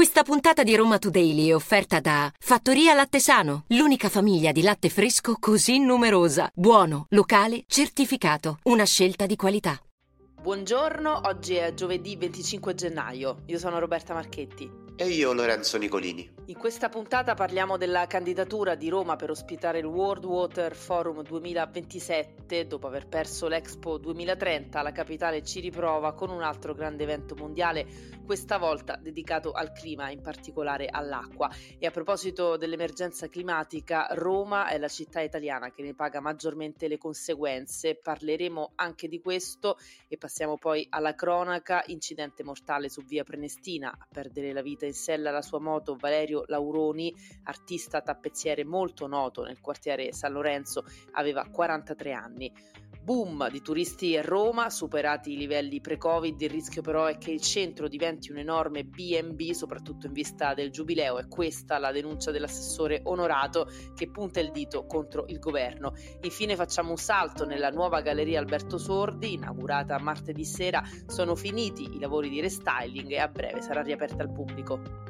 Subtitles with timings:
[0.00, 4.88] Questa puntata di Roma Today è offerta da Fattoria Latte Sano, l'unica famiglia di latte
[4.88, 6.50] fresco così numerosa.
[6.54, 8.60] Buono, locale, certificato.
[8.62, 9.78] Una scelta di qualità.
[10.40, 13.42] Buongiorno, oggi è giovedì 25 gennaio.
[13.44, 14.79] Io sono Roberta Marchetti.
[15.00, 16.30] E io Lorenzo Nicolini.
[16.50, 22.66] In questa puntata parliamo della candidatura di Roma per ospitare il World Water Forum 2027.
[22.66, 27.86] Dopo aver perso l'Expo 2030, la capitale ci riprova con un altro grande evento mondiale,
[28.26, 31.50] questa volta dedicato al clima, in particolare all'acqua.
[31.78, 36.98] E a proposito dell'emergenza climatica, Roma è la città italiana che ne paga maggiormente le
[36.98, 37.94] conseguenze.
[37.94, 39.78] Parleremo anche di questo
[40.08, 41.84] e passiamo poi alla cronaca.
[41.86, 46.44] Incidente mortale su via Prenestina, a perdere la vita in sella la sua moto Valerio
[46.46, 52.52] Lauroni, artista tappezziere molto noto nel quartiere San Lorenzo, aveva 43 anni.
[53.02, 57.40] Boom di turisti a Roma, superati i livelli pre-Covid, il rischio però è che il
[57.40, 61.18] centro diventi un enorme BB, soprattutto in vista del giubileo.
[61.18, 65.94] È questa la denuncia dell'assessore onorato che punta il dito contro il governo.
[66.20, 70.82] Infine facciamo un salto nella nuova galleria Alberto Sordi, inaugurata martedì sera.
[71.06, 75.09] Sono finiti i lavori di restyling e a breve sarà riaperta al pubblico.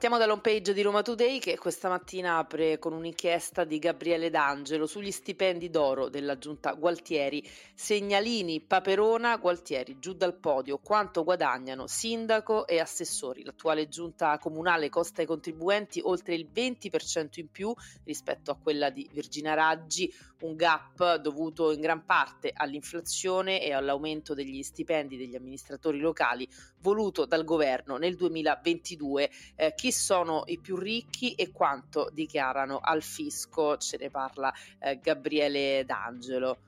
[0.00, 4.86] Partiamo dall'home page di Roma Today che questa mattina apre con un'inchiesta di Gabriele D'Angelo
[4.86, 7.46] sugli stipendi d'oro della giunta Gualtieri.
[7.74, 10.78] Segnalini, Paperona, Gualtieri, giù dal podio.
[10.78, 13.44] Quanto guadagnano sindaco e assessori?
[13.44, 17.70] L'attuale giunta comunale costa ai contribuenti oltre il 20% in più
[18.04, 24.32] rispetto a quella di Virginia Raggi, un gap dovuto in gran parte all'inflazione e all'aumento
[24.32, 26.48] degli stipendi degli amministratori locali
[26.80, 29.30] voluto dal governo nel 2022.
[29.56, 33.76] Eh, chi sono i più ricchi e quanto dichiarano al fisco?
[33.76, 36.58] Ce ne parla eh, Gabriele D'Angelo.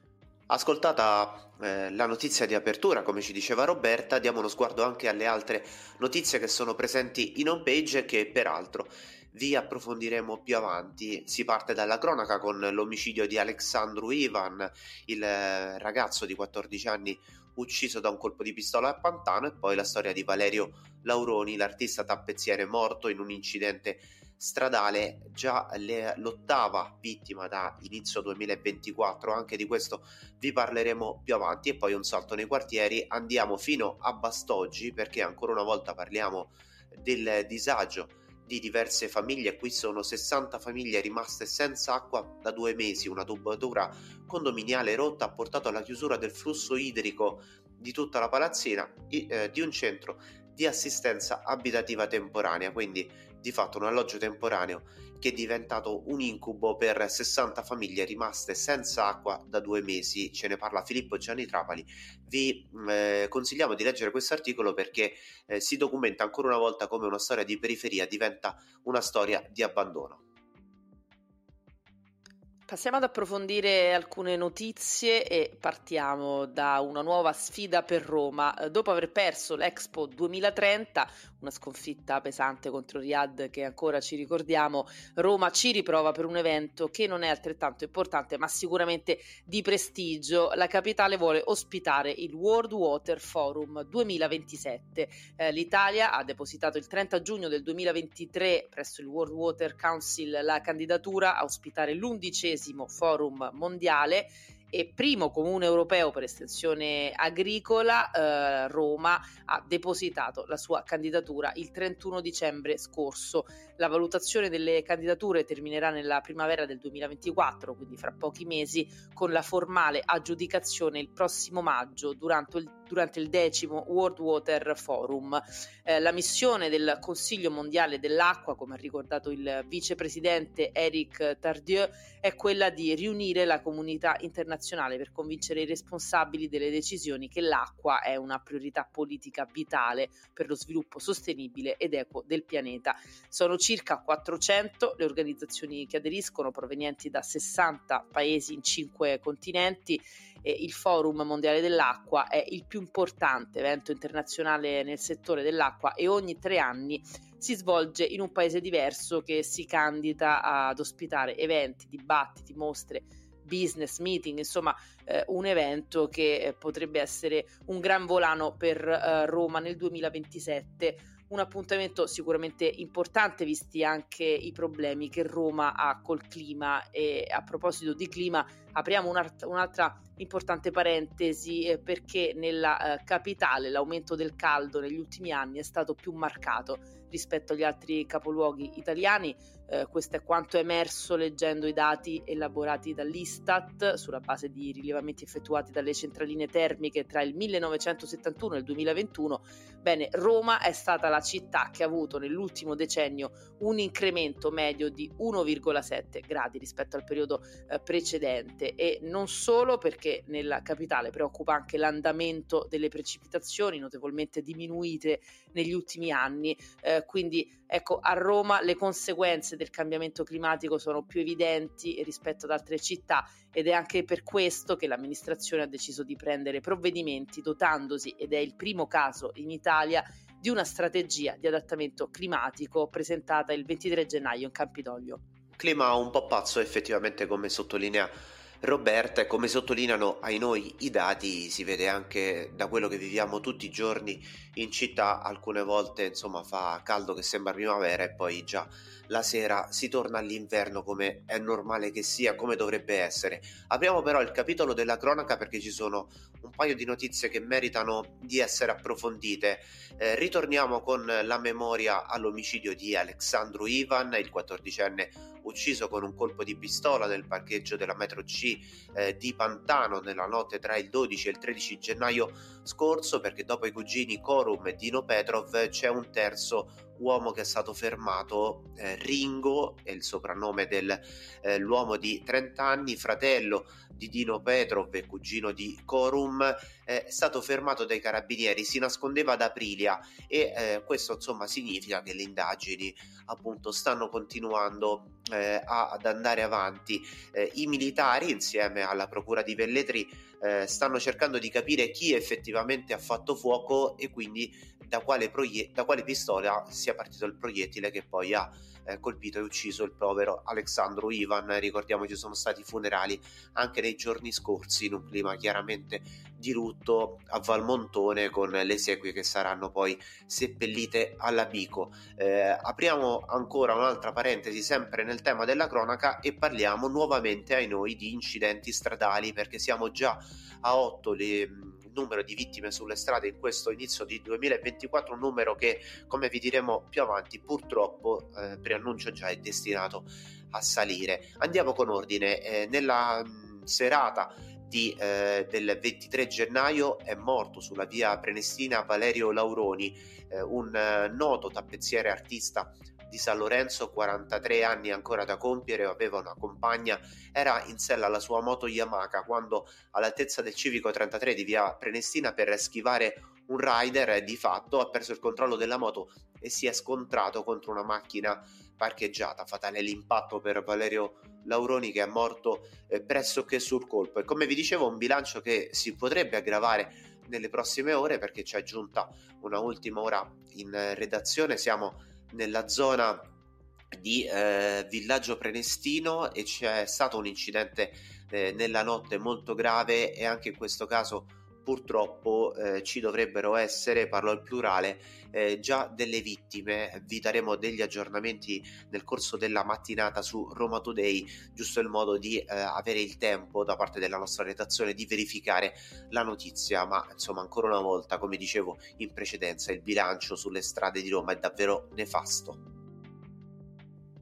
[0.47, 5.27] Ascoltata eh, la notizia di apertura, come ci diceva Roberta, diamo uno sguardo anche alle
[5.27, 5.64] altre
[5.98, 8.86] notizie che sono presenti in home page e che peraltro
[9.33, 11.23] vi approfondiremo più avanti.
[11.27, 14.70] Si parte dalla cronaca con l'omicidio di Alexandru Ivan,
[15.07, 17.18] il eh, ragazzo di 14 anni
[17.55, 21.57] ucciso da un colpo di pistola a Pantano e poi la storia di Valerio Lauroni,
[21.57, 23.98] l'artista tappezziere morto in un incidente
[24.36, 30.05] stradale, già le, l'ottava vittima da inizio 2024, anche di questo
[30.39, 31.68] vi parleremo più avanti.
[31.68, 36.51] E poi un salto nei quartieri, andiamo fino a Bastoggi perché ancora una volta parliamo
[36.98, 43.08] del disagio di diverse famiglie, qui sono 60 famiglie rimaste senza acqua da due mesi,
[43.08, 43.91] una tubatura
[44.27, 47.42] condominiale rotta ha portato alla chiusura del flusso idrico
[47.77, 50.20] di tutta la palazzina eh, di un centro
[50.55, 53.11] di assistenza abitativa temporanea, quindi
[53.41, 54.83] di fatto un alloggio temporaneo
[55.23, 60.33] che è diventato un incubo per 60 famiglie rimaste senza acqua da due mesi.
[60.33, 61.87] Ce ne parla Filippo Gianni Trapali.
[62.27, 65.13] Vi eh, consigliamo di leggere questo articolo perché
[65.47, 69.63] eh, si documenta ancora una volta come una storia di periferia diventa una storia di
[69.63, 70.32] abbandono.
[72.73, 78.55] Passiamo ad approfondire alcune notizie e partiamo da una nuova sfida per Roma.
[78.71, 81.07] Dopo aver perso l'Expo 2030,
[81.41, 86.89] una sconfitta pesante contro Riyadh che ancora ci ricordiamo, Roma ci riprova per un evento
[86.89, 90.51] che non è altrettanto importante ma sicuramente di prestigio.
[90.55, 95.09] La capitale vuole ospitare il World Water Forum 2027.
[95.37, 100.63] Eh, L'Italia ha depositato il 30 giugno del 2023 presso il World Water Council la
[100.63, 104.27] candidatura a ospitare l'undicesimo forum mondiale
[104.74, 111.70] e primo comune europeo per estensione agricola, eh, Roma ha depositato la sua candidatura il
[111.70, 113.45] 31 dicembre scorso.
[113.77, 119.42] La valutazione delle candidature terminerà nella primavera del 2024, quindi fra pochi mesi, con la
[119.42, 125.41] formale aggiudicazione il prossimo maggio durante il, durante il decimo World Water Forum.
[125.83, 131.89] Eh, la missione del Consiglio mondiale dell'acqua, come ha ricordato il vicepresidente Eric Tardieu,
[132.21, 138.03] è quella di riunire la comunità internazionale per convincere i responsabili delle decisioni che l'acqua
[138.03, 142.94] è una priorità politica vitale per lo sviluppo sostenibile ed equo del pianeta.
[143.27, 149.99] Sono circa 400 le organizzazioni che aderiscono provenienti da 60 paesi in 5 continenti
[150.43, 156.09] e il Forum Mondiale dell'Acqua è il più importante evento internazionale nel settore dell'acqua e
[156.09, 157.00] ogni tre anni
[157.39, 163.03] si svolge in un paese diverso che si candida ad ospitare eventi, dibattiti, mostre
[163.44, 164.75] business meeting, insomma
[165.05, 170.97] eh, un evento che eh, potrebbe essere un gran volano per eh, Roma nel 2027
[171.33, 177.43] un appuntamento sicuramente importante visti anche i problemi che Roma ha col clima e a
[177.43, 184.35] proposito di clima apriamo un'altra, un'altra importante parentesi eh, perché nella eh, capitale l'aumento del
[184.35, 186.79] caldo negli ultimi anni è stato più marcato
[187.13, 189.37] rispetto agli altri capoluoghi italiani.
[189.69, 195.25] Eh, questo è quanto è emerso leggendo i dati elaborati dall'Istat sulla base di rilevamenti
[195.25, 199.43] effettuati dalle centraline termiche tra il 1971 e il 2021.
[199.81, 205.11] Bene, Roma è stata la città che ha avuto nell'ultimo decennio un incremento medio di
[205.19, 207.81] 1,7 gradi rispetto al periodo eh,
[208.62, 215.20] precedente e non solo perché nella capitale preoccupa anche l'andamento delle precipitazioni notevolmente diminuite
[215.53, 216.56] negli ultimi anni.
[216.81, 222.53] Eh, quindi ecco a Roma le conseguenze del cambiamento climatico sono più evidenti rispetto ad
[222.53, 228.15] altre città ed è anche per questo che l'amministrazione ha deciso di prendere provvedimenti dotandosi
[228.17, 230.03] ed è il primo caso in Italia
[230.38, 235.20] di una strategia di adattamento climatico presentata il 23 gennaio in Campidoglio.
[235.55, 238.11] Clima un po' pazzo effettivamente come sottolinea
[238.62, 243.41] Roberta e come sottolineano ai noi i dati si vede anche da quello che viviamo
[243.41, 244.25] tutti i giorni
[244.55, 248.69] in città alcune volte insomma fa caldo che sembra primavera e poi già
[249.12, 253.43] la sera si torna all'inverno come è normale che sia, come dovrebbe essere.
[253.69, 256.08] Apriamo però il capitolo della cronaca perché ci sono
[256.41, 259.61] un paio di notizie che meritano di essere approfondite.
[259.99, 266.44] Eh, ritorniamo con la memoria all'omicidio di Alexandru Ivan, il 14enne ucciso con un colpo
[266.44, 268.59] di pistola nel parcheggio della metro C
[268.94, 273.67] eh, di Pantano nella notte tra il 12 e il 13 gennaio scorso perché dopo
[273.67, 278.94] i cugini Korum e Dino Petrov c'è un terzo uomo che è stato fermato, eh,
[278.97, 285.53] Ringo è il soprannome dell'uomo eh, di 30 anni, fratello di Dino Petrov e cugino
[285.53, 286.43] di Corum,
[286.85, 292.03] eh, è stato fermato dai carabinieri, si nascondeva ad Aprilia e eh, questo insomma significa
[292.03, 292.94] che le indagini
[293.26, 297.00] appunto stanno continuando eh, ad andare avanti.
[297.32, 300.31] Eh, I militari insieme alla procura di Velletri
[300.67, 304.53] stanno cercando di capire chi effettivamente ha fatto fuoco e quindi
[304.87, 308.50] da quale, proie- da quale pistola sia partito il proiettile che poi ha
[308.85, 311.59] eh, colpito e ucciso il povero Alexandro Ivan.
[311.59, 313.19] Ricordiamo ci sono stati funerali
[313.53, 316.03] anche nei giorni scorsi in un clima chiaramente
[316.43, 319.97] di lutto a Valmontone con le esequie che saranno poi
[320.27, 321.93] seppellite alla Bico.
[322.17, 327.94] Eh, apriamo ancora un'altra parentesi sempre nel tema della cronaca e parliamo nuovamente ai noi
[327.94, 330.19] di incidenti stradali perché siamo già
[330.62, 331.50] a 8 le
[331.94, 336.39] numero di vittime sulle strade in questo inizio di 2024, un numero che, come vi
[336.39, 340.05] diremo più avanti, purtroppo eh, preannuncio già è destinato
[340.50, 341.29] a salire.
[341.39, 342.41] Andiamo con ordine.
[342.41, 344.35] Eh, nella mh, mm, serata
[344.73, 349.95] di, eh, del 23 gennaio è morto sulla via Prenestina Valerio Lauroni,
[350.31, 352.73] eh, un eh, noto tappezziere artista
[353.11, 356.99] di San Lorenzo, 43 anni ancora da compiere, aveva una compagna,
[357.33, 362.33] era in sella alla sua moto Yamaha quando all'altezza del civico 33 di via Prenestina
[362.33, 366.11] per schivare un rider di fatto ha perso il controllo della moto
[366.41, 368.43] e si è scontrato contro una macchina
[368.82, 369.44] parcheggiata.
[369.44, 374.19] Fatale l'impatto per Valerio Lauroni che è morto eh, pressoché sul colpo.
[374.19, 378.56] E come vi dicevo, un bilancio che si potrebbe aggravare nelle prossime ore perché ci
[378.56, 379.08] è giunta
[379.43, 381.56] una ultima ora in redazione.
[381.58, 382.02] Siamo
[382.32, 383.20] nella zona
[384.00, 387.93] di eh, Villaggio Prenestino e c'è stato un incidente
[388.31, 391.27] eh, nella notte molto grave e anche in questo caso
[391.63, 394.99] purtroppo eh, ci dovrebbero essere, parlo al plurale,
[395.31, 397.03] eh, già delle vittime.
[397.07, 402.39] Vi daremo degli aggiornamenti nel corso della mattinata su Roma Today, giusto il modo di
[402.39, 405.75] eh, avere il tempo da parte della nostra redazione di verificare
[406.11, 406.85] la notizia.
[406.85, 411.33] Ma insomma, ancora una volta, come dicevo in precedenza, il bilancio sulle strade di Roma
[411.33, 412.71] è davvero nefasto.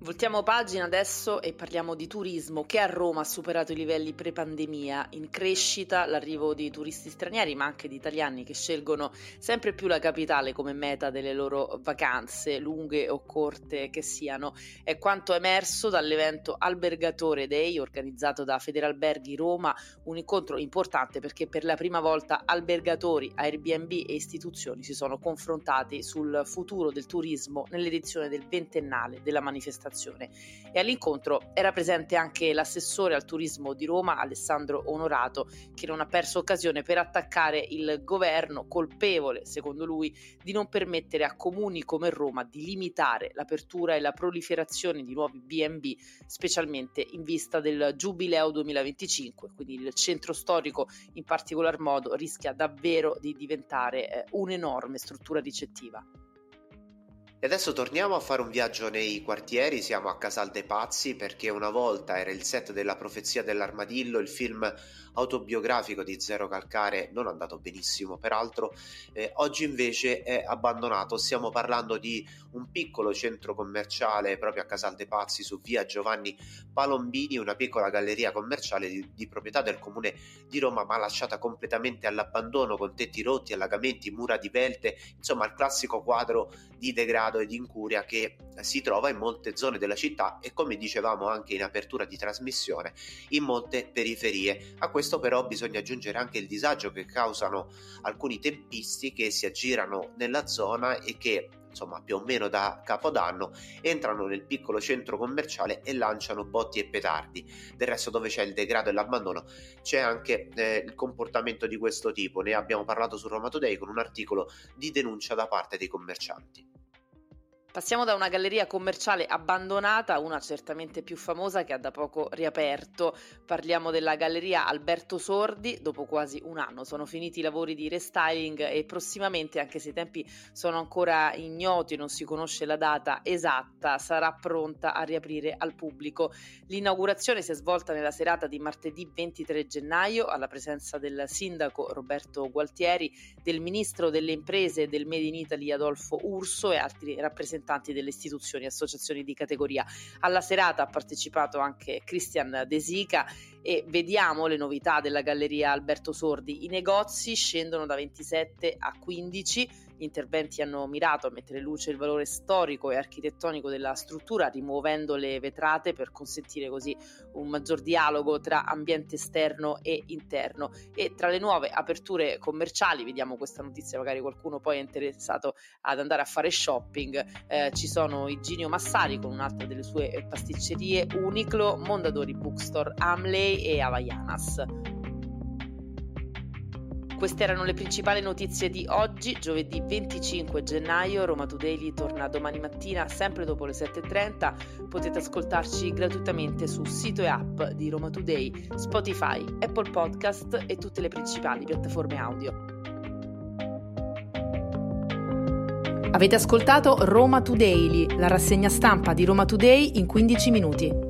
[0.02, 5.08] Voltiamo pagina adesso e parliamo di turismo che a Roma ha superato i livelli pre-pandemia,
[5.10, 9.98] in crescita l'arrivo di turisti stranieri ma anche di italiani che scelgono sempre più la
[9.98, 14.54] capitale come meta delle loro vacanze, lunghe o corte che siano.
[14.82, 21.62] È quanto emerso dall'evento Albergatore Day organizzato da Federalberghi Roma, un incontro importante perché per
[21.62, 28.30] la prima volta albergatori, Airbnb e istituzioni si sono confrontati sul futuro del turismo nell'edizione
[28.30, 30.30] del ventennale della manifestazione manifestazione
[30.72, 36.06] e all'incontro era presente anche l'assessore al turismo di Roma Alessandro Onorato che non ha
[36.06, 42.08] perso occasione per attaccare il governo colpevole, secondo lui, di non permettere a comuni come
[42.10, 48.52] Roma di limitare l'apertura e la proliferazione di nuovi B&B, specialmente in vista del Giubileo
[48.52, 55.40] 2025, quindi il centro storico in particolar modo rischia davvero di diventare eh, un'enorme struttura
[55.40, 56.04] ricettiva.
[57.42, 61.48] E adesso torniamo a fare un viaggio nei quartieri, siamo a Casal dei Pazzi perché
[61.48, 64.70] una volta era il set della profezia dell'armadillo, il film
[65.14, 68.74] autobiografico di Zero Calcare, non andato benissimo peraltro,
[69.14, 74.94] eh, oggi invece è abbandonato, stiamo parlando di un piccolo centro commerciale proprio a Casal
[74.94, 76.36] dei Pazzi su via Giovanni
[76.70, 80.14] Palombini, una piccola galleria commerciale di, di proprietà del comune
[80.46, 86.02] di Roma ma lasciata completamente all'abbandono con tetti rotti, allagamenti, mura divelte, insomma il classico
[86.02, 90.52] quadro di degrado degrado ed incuria che si trova in molte zone della città e
[90.52, 92.92] come dicevamo anche in apertura di trasmissione
[93.30, 94.74] in molte periferie.
[94.78, 97.70] A questo però bisogna aggiungere anche il disagio che causano
[98.02, 103.52] alcuni tempisti che si aggirano nella zona e che insomma più o meno da capodanno
[103.80, 107.48] entrano nel piccolo centro commerciale e lanciano botti e petardi.
[107.76, 109.44] Del resto dove c'è il degrado e l'abbandono
[109.80, 112.40] c'è anche eh, il comportamento di questo tipo.
[112.40, 116.69] Ne abbiamo parlato su Roma Today con un articolo di denuncia da parte dei commercianti
[117.72, 122.26] Passiamo da una galleria commerciale abbandonata a una certamente più famosa che ha da poco
[122.32, 123.16] riaperto.
[123.46, 125.78] Parliamo della galleria Alberto Sordi.
[125.80, 129.92] Dopo quasi un anno sono finiti i lavori di restyling e prossimamente, anche se i
[129.92, 135.76] tempi sono ancora ignoti non si conosce la data esatta, sarà pronta a riaprire al
[135.76, 136.32] pubblico.
[136.66, 142.50] L'inaugurazione si è svolta nella serata di martedì 23 gennaio alla presenza del sindaco Roberto
[142.50, 147.92] Gualtieri, del ministro delle imprese del Made in Italy Adolfo Urso e altri rappresentanti rappresentanti
[147.92, 149.84] delle istituzioni e associazioni di categoria.
[150.20, 153.26] Alla serata ha partecipato anche Christian De Sica
[153.62, 156.64] e vediamo le novità della galleria Alberto Sordi.
[156.64, 161.90] I negozi scendono da 27 a 15 gli interventi hanno mirato a mettere in luce
[161.90, 166.96] il valore storico e architettonico della struttura, rimuovendo le vetrate per consentire così
[167.34, 170.70] un maggior dialogo tra ambiente esterno e interno.
[170.94, 175.98] E tra le nuove aperture commerciali, vediamo questa notizia, magari qualcuno poi è interessato ad
[175.98, 181.76] andare a fare shopping, eh, ci sono Iginio Massari con un'altra delle sue pasticcerie, Uniclo,
[181.76, 184.89] Mondadori Bookstore, Amley e Havaianas.
[187.20, 191.26] Queste erano le principali notizie di oggi, giovedì 25 gennaio.
[191.26, 194.88] Roma Today torna domani mattina, sempre dopo le 7.30.
[194.88, 201.02] Potete ascoltarci gratuitamente su sito e app di Roma Today, Spotify, Apple Podcast e tutte
[201.02, 202.54] le principali piattaforme audio.
[206.12, 211.09] Avete ascoltato Roma Today, la rassegna stampa di Roma Today in 15 minuti.